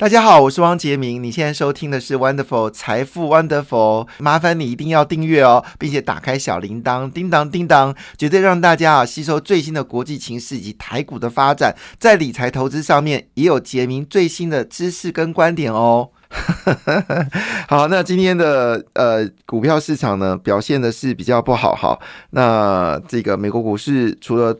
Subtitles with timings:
[0.00, 1.22] 大家好，我是汪杰明。
[1.22, 16.08] 你现在收听的是 Wonderful 财富 Wonderful，麻烦你一定要订阅哦，并且打开小铃铛，叮当叮当，绝对让大家啊吸收最新的国际情势以及台股的发展，在理财投资上面也有杰明最新的知识跟观点哦。
[17.68, 21.98] 好，那今天的呃股票市场呢表现的是比较不好哈。
[22.30, 24.56] 那这个美国股市除了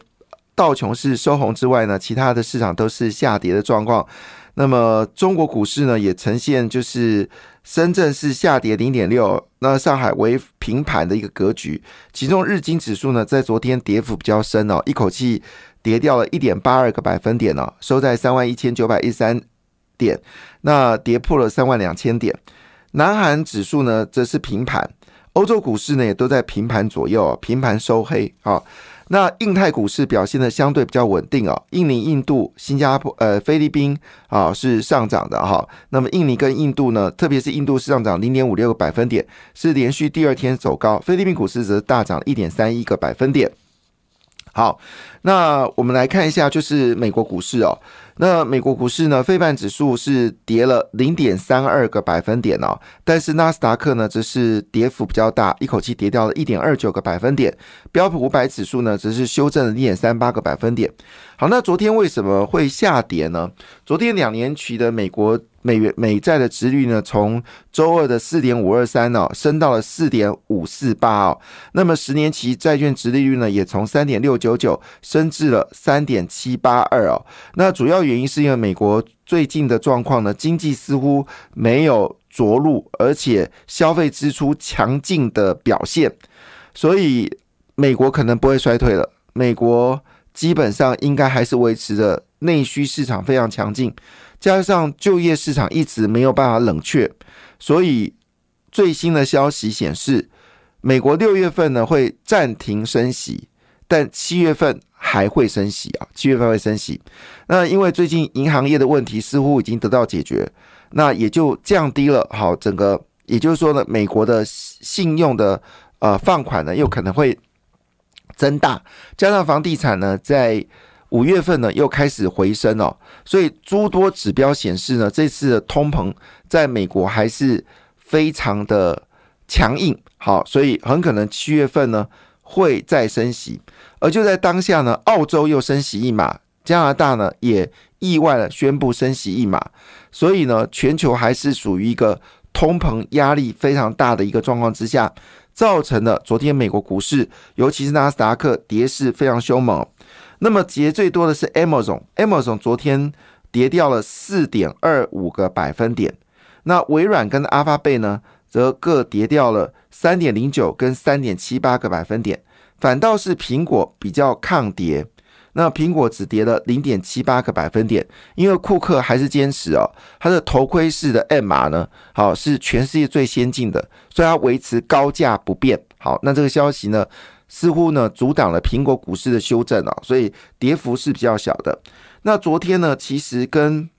[0.55, 4.07] 道琼是收红之外呢，其他的市场都是下跌的状况。
[4.55, 7.29] 那么中国股市呢，也呈现就是
[7.65, 11.83] 深圳是下跌零点六，那上海为平盘的一个格局。
[12.13, 15.43] 其中日经指数呢，在昨天跌幅比较深哦，一口气
[15.83, 19.41] 跌掉了一点八二个百分点哦，收在三万一千九百一三
[19.97, 20.21] 点，
[20.63, 22.37] 那跌破了三万两千点。
[22.93, 24.91] 南韩指数呢，则是平盘，
[25.35, 28.63] 欧洲股市呢也都在平盘左右，平盘收黑啊。
[29.13, 35.69] 那印泰股市表现的相对比较稳定哦，印尼、印度、新加坡、呃菲律宾啊是上涨的哈。
[35.89, 41.01] 那么印尼跟印度呢，特别是印度是上涨零点五六个百分点，是连续第二天走高。
[41.01, 43.51] 菲律宾股市则大涨一点三一个百分点。
[44.53, 44.79] 好，
[45.23, 47.79] 那我们来看一下，就是美国股市哦。
[48.17, 57.57] 那美国股市呢，费半指数是跌了零点三二个百分点哦，但是纳斯达克呢，则是跌幅比较大，一口气跌掉了一点二九个百分点。
[57.91, 60.93] 标普五百指数呢，则是修正了零点三八个百分点。
[61.37, 63.51] 好，那昨天为什么会下跌呢？
[63.87, 65.41] 昨天两年期的美国。
[65.63, 71.41] 美元美债的值率呢，从周二的四点五二三哦，升到了四点五四八哦。
[71.73, 77.25] 那么十年期债券值利率呢，也从三点六九九升至了三点七八二哦。
[77.55, 86.11] 那主要原因是因为美国最近的状况呢，经济似乎没有着陆，而且消费支出强劲的表现，
[86.75, 87.31] 所以
[87.75, 89.11] 美国可能不会衰退了。
[89.33, 90.01] 美国
[90.33, 93.95] 基本上应该还是维持着内需市场非常强劲。
[94.39, 97.13] 加上就业市场一直没有办法冷却，
[97.59, 98.15] 所以
[98.73, 100.31] 最新的消息显示，
[100.81, 103.49] 美国六月份呢会暂停升息，
[103.87, 106.99] 但七月份还会升息啊，七月份会升息。
[107.49, 110.51] 那因为最近银行业的问题似乎已经得到解决，
[110.93, 115.61] 那也就降低了好整个，也就是说呢，美国的信用的
[115.99, 117.39] 呃放款呢又可能会
[118.37, 118.83] 增大，
[119.17, 120.67] 加上房地产呢在。
[121.11, 126.15] 五月份呢又开始回升哦，所以诸多指标显示呢，这次的通膨
[126.49, 129.03] 在美国还是非常的
[129.49, 130.01] 强硬。
[130.19, 132.07] 好，所以很可能七月份呢
[132.43, 133.61] 会再升息，
[133.99, 137.69] 而就在当下呢，澳洲又升息一码，加拿大呢也
[137.99, 139.61] 意外的宣布升息一码，
[140.13, 142.21] 所以呢，全球还是属于一个
[142.53, 145.13] 通膨压力非常大的一个状况之下，
[145.61, 149.87] 造成了昨天美国股市，尤其是纳斯达克跌势非常凶猛。
[150.39, 153.13] 那么跌最多的是 Amazon，Amazon 昨天
[153.53, 156.15] 跌掉了四点二五个百分点。
[156.63, 162.43] 那微软跟阿发贝呢，则各跌掉了三点零九跟三点七八个百分点。
[162.79, 165.05] 反倒是苹果比较抗跌，
[165.55, 169.85] 那苹果只跌了零点七八个百分点，因为库克还是坚持哦，
[170.19, 175.81] 他的头盔式的 M R 呢，好是全世界最先进的，所以它维持高价不变。
[175.99, 177.05] 好，那这个消息呢？
[177.53, 181.77] 似乎呢阻挡了苹果股市的修正啊，所以跌幅是比较小的。
[182.23, 183.91] 那昨天呢，其实跟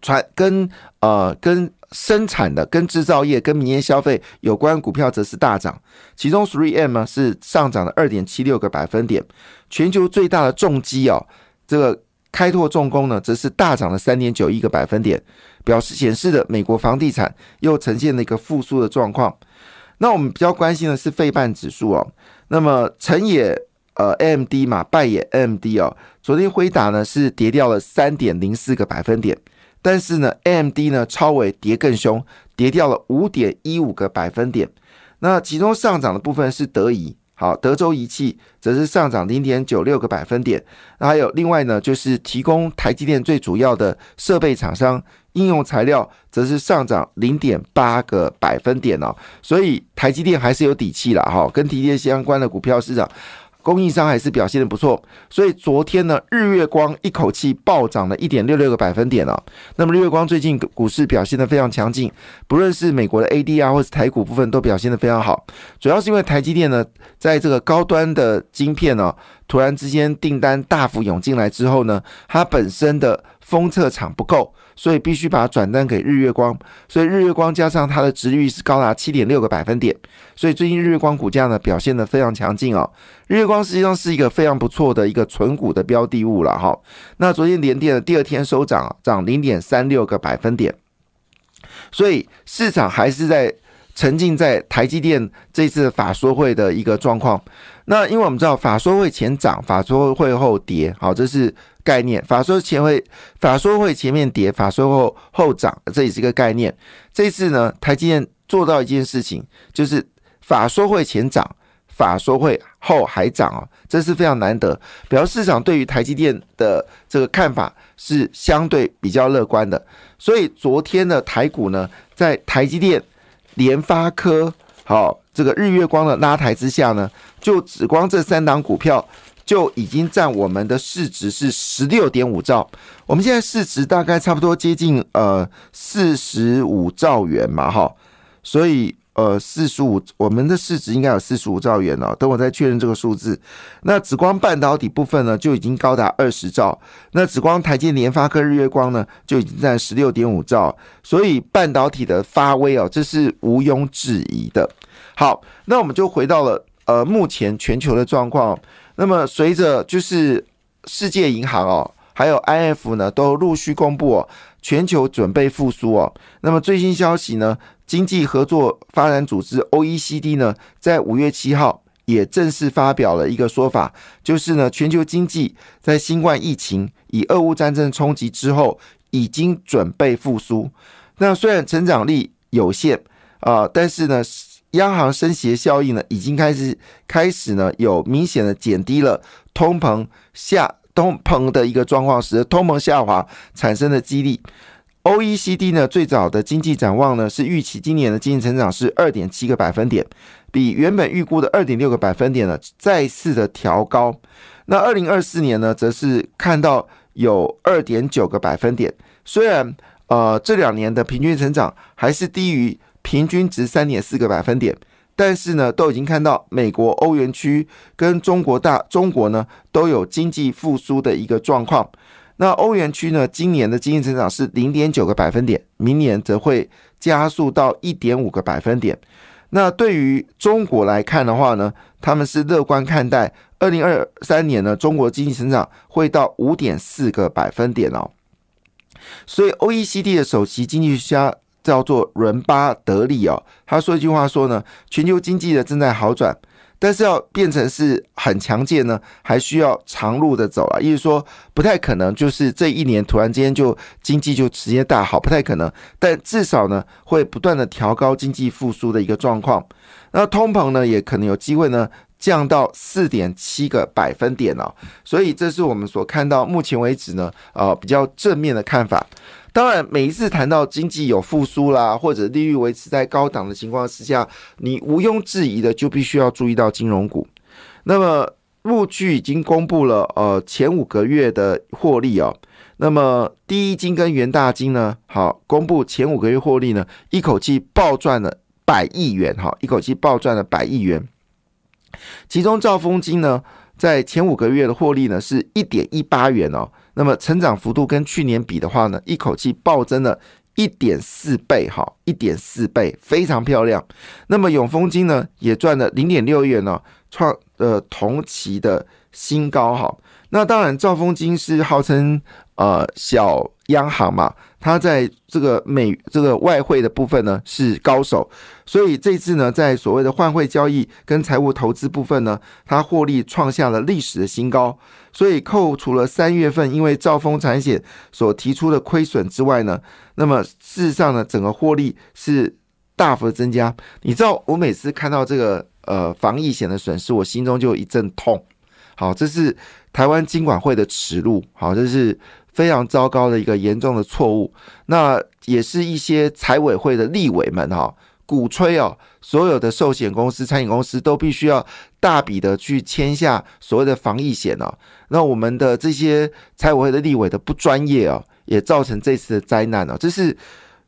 [0.00, 0.66] 传跟
[1.00, 5.80] 呃跟生产的、跟制造业、跟民间消费有关股票则是大涨，
[6.16, 9.24] 其中 Three M 呢是上涨了二点七六个百分点。
[9.70, 11.26] 全球最大的重机哦，
[11.66, 12.02] 这个
[12.32, 15.22] 开拓重工呢则是大涨了三点九一个百分点，
[15.64, 19.36] 表示显示的美国房地产又呈现了一个复苏的状况。
[19.98, 22.12] 那我们比较关心的是费半指数哦。
[22.48, 23.56] 那么成也
[23.94, 25.96] 呃 AMD 嘛，败也 AMD 哦。
[26.22, 29.38] 昨天辉达呢是跌掉了三点零四个百分点，
[29.82, 32.24] 但是呢 AMD 呢超伟跌更凶，
[32.56, 34.70] 跌掉了五点一五个百分点。
[35.18, 40.64] 那其中上涨的部分是德仪，好，德州仪器则是上涨零点九六个百分点。
[41.00, 45.02] 那还有另外呢，就是提供台积电最主要的设备厂商。
[45.34, 53.10] 应用材料则是上涨零点八个百分点哦，所以台积电还是有底气了哈，跟提电相关的股票市场
[53.62, 55.00] 供应商还是表现的不错，
[55.30, 59.42] 所以昨天呢，日月光一口气暴涨了一点六六个百分点哦。
[59.76, 62.10] 那么日月光最近股市表现的非常强劲，
[62.46, 65.46] 不论是美国的 ADR 或是台股部分都表现的非常好，
[65.80, 66.84] 主要是因为台积电呢，
[67.18, 69.14] 在这个高端的晶片呢，
[69.46, 74.52] 突然之间订单大幅涌进来之后呢，它本身的封测厂不够。
[74.74, 76.56] 所以必须把它转单给日月光，
[76.88, 79.94] 所以日月光加上它的值率是高达七点六个百分点，
[80.34, 82.90] 所以最近日月光股价呢表现的非常强劲哦。
[83.26, 86.76] 日月光实际上是一个非常不错的一个存股的标的物了哈。
[87.18, 90.74] 那昨天连跌的第二天收涨，涨零点三六个百分点，
[91.90, 93.54] 所以市场还是在
[93.94, 97.40] 沉浸在台积电这次法说会的一个状况。
[97.84, 101.54] 那因为我们知道法说会前涨，法说会后跌，好，这是。
[101.84, 103.02] 概念，法说前会，
[103.40, 106.74] 法说会前面跌，法说后后涨，这也是一个概念。
[107.12, 110.06] 这次呢，台积电做到一件事情，就是
[110.40, 111.56] 法说会前涨，
[111.88, 119.84] 法说会后还涨啊，这是非常难得，表示市场对于台积电的这个看法是相对比较乐观的。
[120.18, 123.02] 所以昨天的台股呢，在台积电、
[123.54, 124.52] 联发科、
[124.84, 129.06] 好这个日月光的拉抬之下呢，就只光这三档股票。
[129.44, 132.68] 就已经占我们的市值是十六点五兆，
[133.06, 137.92] 我们现在市值大概差不多接近呃四十五兆元嘛，哈，
[138.42, 142.14] 所以呃四十五，我们的市值应该有四十五兆元了。
[142.16, 143.38] 等我再确认这个数字，
[143.82, 146.78] 那紫光半导体部分呢就已经高达二十兆，
[147.10, 154.70] 那紫光台积、联发科、日月光呢就已经占十六点五兆，所以半导体的发威哦，这是毋庸置疑的。
[155.16, 158.58] 好，那我们就回到了呃目前全球的状况。
[158.96, 160.44] 那么，随着就是
[160.84, 164.28] 世界银行哦，还有 IF 呢，都陆续公布哦，
[164.60, 166.12] 全球准备复苏哦。
[166.42, 167.56] 那么最新消息呢，
[167.86, 173.92] 经济合作发展组织 OECD 呢，在五月七号也正式发表了一个说法，
[174.22, 178.78] 就是呢，全球经济在新冠疫情以俄乌战争冲击之后，
[179.10, 180.70] 已经准备复苏。
[181.18, 183.02] 那虽然成长力有限
[183.40, 184.22] 啊，但是呢。
[184.72, 186.76] 央行升息效应呢，已经开始
[187.06, 189.20] 开始呢，有明显的减低了
[189.52, 194.40] 通膨下通膨的一个状况时，通膨下滑产生的激励。
[195.02, 200.06] O E C D 呢，最早的经济展望呢，是预期今年的经济成长是二点七个百分点，
[200.50, 204.14] 比原本预估的二点六个百分点呢，再次的调高。
[204.66, 208.94] 那二零二四年呢，则是看到有二点九个百分点。
[209.24, 209.74] 虽然
[210.06, 212.78] 呃这两年的平均成长还是低于。
[213.02, 214.76] 平均值三点四个百分点，
[215.14, 217.66] 但是呢，都已经看到美国、欧元区
[217.96, 221.90] 跟中国大中国呢都有经济复苏的一个状况。
[222.36, 226.68] 那欧元区呢，今年的经济增长是零点九个百分点，明年则会
[226.98, 228.98] 加速到一点五个百分点。
[229.50, 238.10] 那对于中国来看的话呢，他们是乐观看待二零二三年呢，中国经济增长会到五点四个百分点哦。
[239.26, 241.34] 所以 OECD 的首席经济学家。
[241.62, 246.36] 叫做伦巴德利哦，他说一句话说呢，全球经济的正在好转，
[246.78, 251.24] 但是要变成是很强健呢，还需要长路的走啊，意思说
[251.54, 259.64] 不太可能，就是这一年突然间就经济就直接大好，不太可能，但至少呢会不断的调高经济复苏的一个状况，
[260.10, 261.88] 那通膨呢也可能有机会呢
[262.18, 264.74] 降到四点七个百分点哦，
[265.04, 269.06] 所以这是我们所看到目前为止呢呃比较正面的看法。
[269.52, 274.26] 当然，每一次谈到经济有复苏啦，或者利率维持在高档的情况之下，
[274.58, 277.26] 你毋庸置疑的就必须要注意到金融股。
[277.84, 278.32] 那么，
[278.62, 282.34] 陆剧已经公布了呃前五个月的获利哦。
[282.78, 291.06] 那么，第一金跟元大金呢，好公布前五个月获利呢，一口气暴赚了百亿元哈，一口气暴赚了百亿元。
[292.26, 293.42] 其中兆丰金呢，
[293.76, 296.70] 在前五个月的获利呢，是一点一八元哦。
[296.94, 300.18] 那么成长幅度跟去年比的话呢，一口气暴增了
[300.56, 303.84] 一点四倍，哈，一点四倍，非常漂亮。
[304.26, 306.80] 那么永丰金呢，也赚了零点六元呢，
[307.10, 309.96] 创呃同期的新高，哈。
[310.30, 312.20] 那当然，兆丰金是号称
[312.56, 314.32] 呃小央行嘛。
[314.64, 318.30] 他在这个美这个外汇的部分呢是高手，
[318.64, 324.78] 所以这次呢在所谓的换汇交易跟财务投资部分呢，它获利创下了历史的新高。
[325.12, 329.80] 所以扣除了三月份因为兆丰产险所提出的亏损之外呢，
[330.14, 332.56] 那么事实上呢整个获利是
[332.94, 333.74] 大幅的增加。
[334.02, 338.40] 你知道我每次看到这个呃防疫险的损失，我心中就一阵痛。
[338.94, 339.56] 好，这是
[339.92, 341.42] 台湾金管会的耻辱。
[341.52, 342.16] 好，这是。
[342.52, 344.52] 非常糟糕的一个严重的错误，
[344.86, 347.94] 那也是一些财委会的立委们哈
[348.26, 351.66] 鼓吹哦，所有的寿险公司、餐饮公司都必须要
[351.98, 354.72] 大笔的去签下所谓的防疫险哦。
[355.08, 360.34] 那我们的这些财委会的立委的不专业哦，也造成这次的灾难哦，这是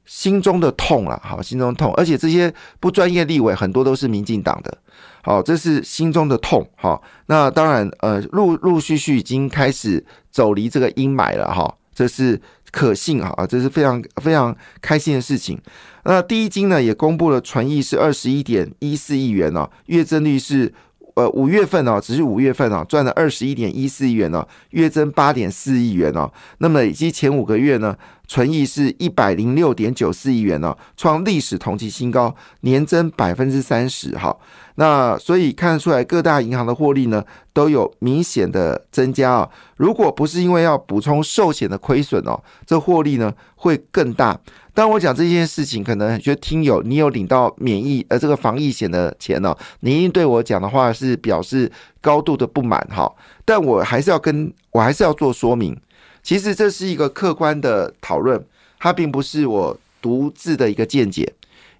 [0.04, 1.92] 心中的痛了，好，心中痛。
[1.94, 4.78] 而且这些不专业立委很多都是民进党的。
[5.22, 6.68] 好，这是心中的痛。
[6.76, 11.52] 好，那当然，呃，陆陆续续已经开始走离这个阴霾了。
[11.52, 15.58] 哈，这是可信啊，这是非常非常开心的事情。
[16.04, 20.72] 那第一金呢也公布了纯益是二十一点一四亿元哦，月增率是。
[21.14, 26.30] 呃，五月份哦，只是五月份哦，赚了二十一点一四亿元哦，月增八点四亿元哦。
[26.58, 34.36] 那么以及前五个月呢，存益是一百零六点九四亿元哦，创历史同期新高，年增百分之三十哈。
[34.76, 39.48] 那所以看得出来，各大银行的获利呢都有明显的增加啊。
[39.76, 44.38] 如果不是因为要补充寿险的亏损哦，这获利呢会更大。
[44.72, 53.08] 当我讲这件事情，可能觉得听友你有领到免疫呃这个防疫险的钱呢，你一定对我讲的话是表示高度的不满哈。
[53.44, 55.80] 但我还是要跟我还是要做说明，
[56.24, 58.44] 其实这是一个客观的讨论，
[58.80, 61.32] 它并不是我独自的一个见解。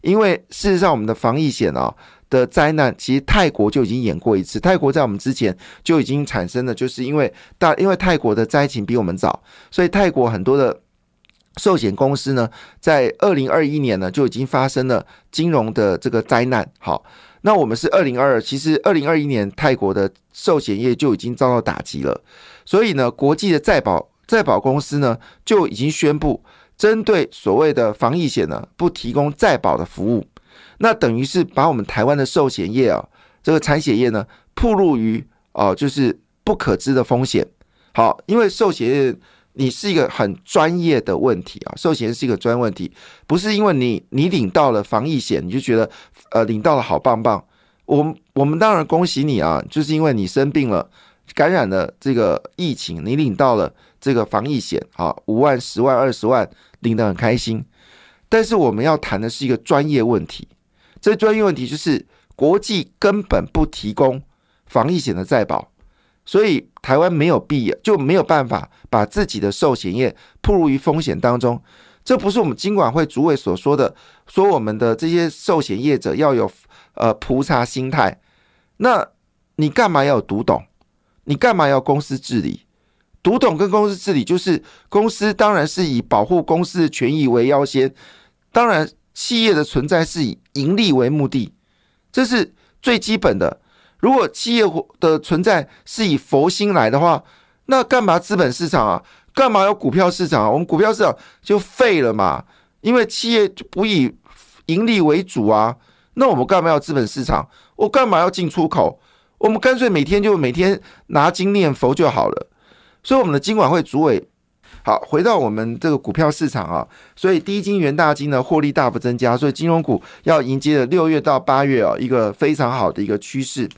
[0.02, 1.92] 因为事实上，我们的防疫险哦
[2.34, 4.58] 的灾难，其实泰国就已经演过一次。
[4.58, 10.80] 泰国在我们之前就已经产生了，就是因为大因为泰国的灾情比我们早，所以泰国很多的。
[11.56, 12.50] 寿险公司呢，
[12.80, 16.68] 在二零二一年呢就已经发生了金融的这个灾难。
[16.80, 17.04] 好，
[17.42, 22.20] 那我们是二零二二，其实二零二一年泰国的寿险业就已经遭到打击了。
[22.64, 26.42] 所以呢，国际的再保再保公司呢就已经宣布，
[26.76, 30.26] 针对所谓的防疫险呢不提供再保的服务。
[30.78, 33.08] 那等于是把我们台湾的寿险业啊，
[33.42, 37.46] 这个产险业呢，铺露于哦就是不可知的风险。
[37.92, 39.16] 好，因为寿险业。
[39.56, 42.90] 你是一个很专业的问题啊，寿险是一个专业问题，
[43.24, 45.88] 不是因为你你领到了防疫险，你就觉得
[46.32, 47.40] 呃领到了好棒棒。
[47.86, 50.90] 我们我们当然恭喜你啊，就是因为你生病了，
[51.36, 56.50] 感染了这个疫情，你领到了这个防疫险啊，五万、十万、二十万，
[56.80, 57.64] 领得很开心。
[58.28, 60.48] 但是我们要谈的是一个专业问题，
[61.04, 64.22] 这专业问题就是国际根本不提供
[64.64, 65.70] 防疫险的再保。
[66.24, 71.62] 所以台湾没有必要，就没有办法把自己的寿险业暴露于风险当中。
[72.02, 73.94] 这不是我们金管会主委所说的，
[74.26, 76.50] 说我们的这些寿险业者要有
[76.94, 78.18] 呃菩萨心态。
[78.78, 79.06] 那
[79.56, 80.64] 你干嘛要读懂？
[81.24, 82.62] 你干嘛要公司治理？
[83.22, 87.94] 读懂跟公司治理，就是公司当然是以保护公司的权益为优先。
[88.52, 91.54] 当然，企业的存在是以盈利为目的，
[92.12, 92.52] 这是
[92.82, 93.60] 最基本的。
[93.98, 94.64] 如果企业
[95.00, 97.22] 的存在是以佛心来的话，
[97.66, 99.02] 那干嘛资本市场啊？
[99.32, 100.50] 干嘛有股票市场啊？
[100.50, 102.44] 我们股票市场就废了嘛？
[102.82, 104.14] 因为企业就不以
[104.66, 105.76] 盈利为主啊。
[106.14, 107.48] 那我们干嘛要资本市场？
[107.76, 109.00] 我干嘛要进出口？
[109.38, 112.50] 我们干脆每天就每天拿经念佛就好了。
[113.02, 114.28] 所以我们的经管会主委。
[114.84, 116.86] 好，回到我们这个股票市场啊，
[117.16, 123.68] 所以低金元大金呢获利大幅增加，所以金融股要迎接的六月到八月啊一个非常好的一个趋势。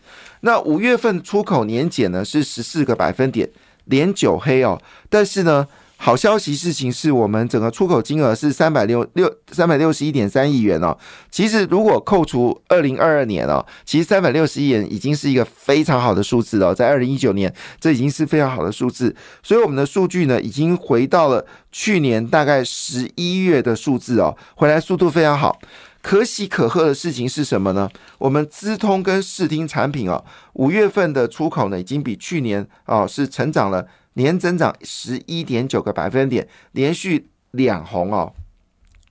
[0.41, 3.49] 那五月份出口年减呢是十四个百分点，
[3.85, 5.67] 连九黑哦，但是呢。
[5.99, 10.97] 好消息事情是我们整个出口金额是三百六六三百六十一点三亿元哦。
[11.31, 16.75] 其实如果扣除二零二二年哦，其实三百六十亿元已经是一个非常好的数字了。
[16.75, 19.17] 在二零一九年，这已经是非常好的数字。
[19.43, 25.59] 所以我们的数据呢，已经回到了去年大概十一月的数字哦，回来速度非常好。
[26.03, 27.88] 可喜可贺的事情是什么呢？
[28.19, 33.87] 我们资通跟视听产品哦，五月份的出口呢，已经比去年哦是成长了。
[34.16, 38.32] 年增长十一点九个百分点，连续两红哦，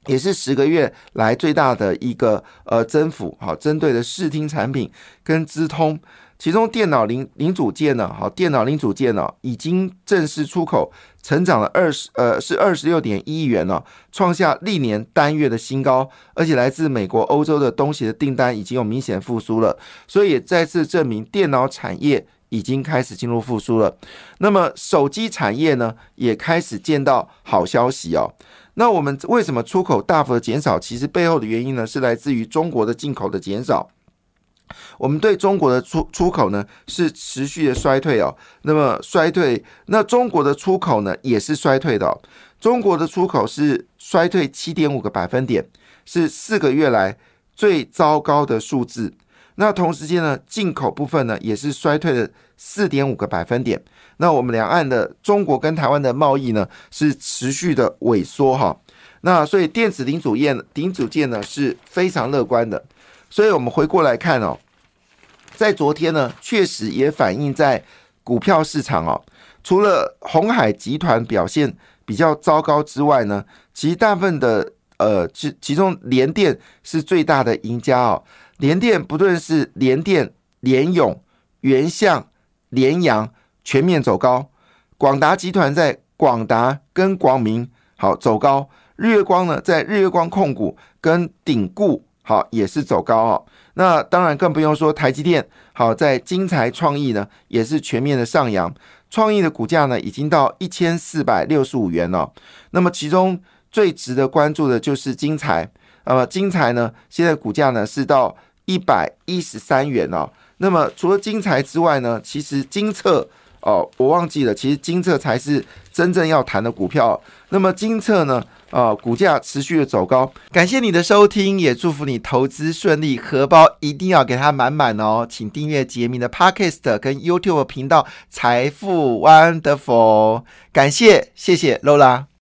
[0.07, 3.37] 也是十个月来最大的一个呃增幅。
[3.39, 4.91] 好，针对的视听产品
[5.23, 5.99] 跟资通，
[6.39, 22.25] 其中电脑零零组件呢，好，电脑零组件呢已经正式出口，成长了二十呃是二十六点一亿元呢，创下历年单月的新高，而且来自美国、欧洲的东西的订单已经有明显复苏了，所以再次证明电脑产业。
[22.55, 23.97] 已经开始进入复苏了，
[24.37, 28.31] 那么手机产业呢也开始见到好消息哦。
[28.75, 30.79] 那我们为什么出口大幅的减少？
[30.79, 33.89] 其实背后的原因呢是来自于中国的进口的减少。
[34.97, 38.35] 我们对中国的出出口呢是持续的衰退哦。
[38.63, 42.17] 那么衰退，那中国的出口呢也是衰退的。
[42.59, 45.67] 中国的出口是衰退七点五个百分点，
[46.05, 47.17] 是四个月来
[47.53, 49.13] 最糟糕的数字。
[49.55, 53.81] 那同时间呢，进口部分呢也是衰退了四点五个百分点。
[54.17, 58.77] 那我们两岸的中国跟台湾的贸易呢是持续的萎缩哈。
[59.21, 62.83] 那所以电子零组件零组件呢是非常乐观的。
[63.29, 64.57] 所以我们回过来看哦，
[65.55, 67.83] 在昨天呢，确实也反映在
[68.23, 69.21] 股票市场哦。
[69.63, 73.43] 除了红海集团表现比较糟糕之外呢，
[73.73, 78.23] 其大部分的呃其其中联电是最大的赢家哦。
[78.57, 81.21] 联电不论是联电、联永、
[81.61, 82.27] 元相、
[82.69, 83.29] 联阳
[83.63, 84.49] 全面走高，
[84.97, 93.45] 广达集团在广达跟广明好走高，日月光呢在日月光控股跟鼎固好也是走高哦。
[93.73, 98.73] 那当然更不用说台积电好在精材创意呢也是全面的上扬，
[99.09, 102.31] 创意的股价呢已经到一千四百六十五元了。
[102.71, 103.39] 那么其中
[103.71, 105.69] 最值得关注的就是金财，
[106.05, 108.35] 那么精材呢现在股价呢是到
[108.65, 110.29] 一百一十三元哦。
[110.57, 113.27] 那么除了金材之外呢，其实金策。
[113.61, 117.19] 哦，我忘记了，其实金策才是真正要谈的股票。
[117.49, 118.39] 那么金策呢？
[118.75, 120.29] 呃，股价持续的走高。
[120.51, 125.25] 感谢你的收听，也祝福你投资顺利，荷包一定要给它满满哦。
[125.29, 130.39] 请订阅杰明的 Podcast 跟 YouTube 频道《财富 Wonderful》。
[130.73, 132.25] 感谢，谢谢 Lola。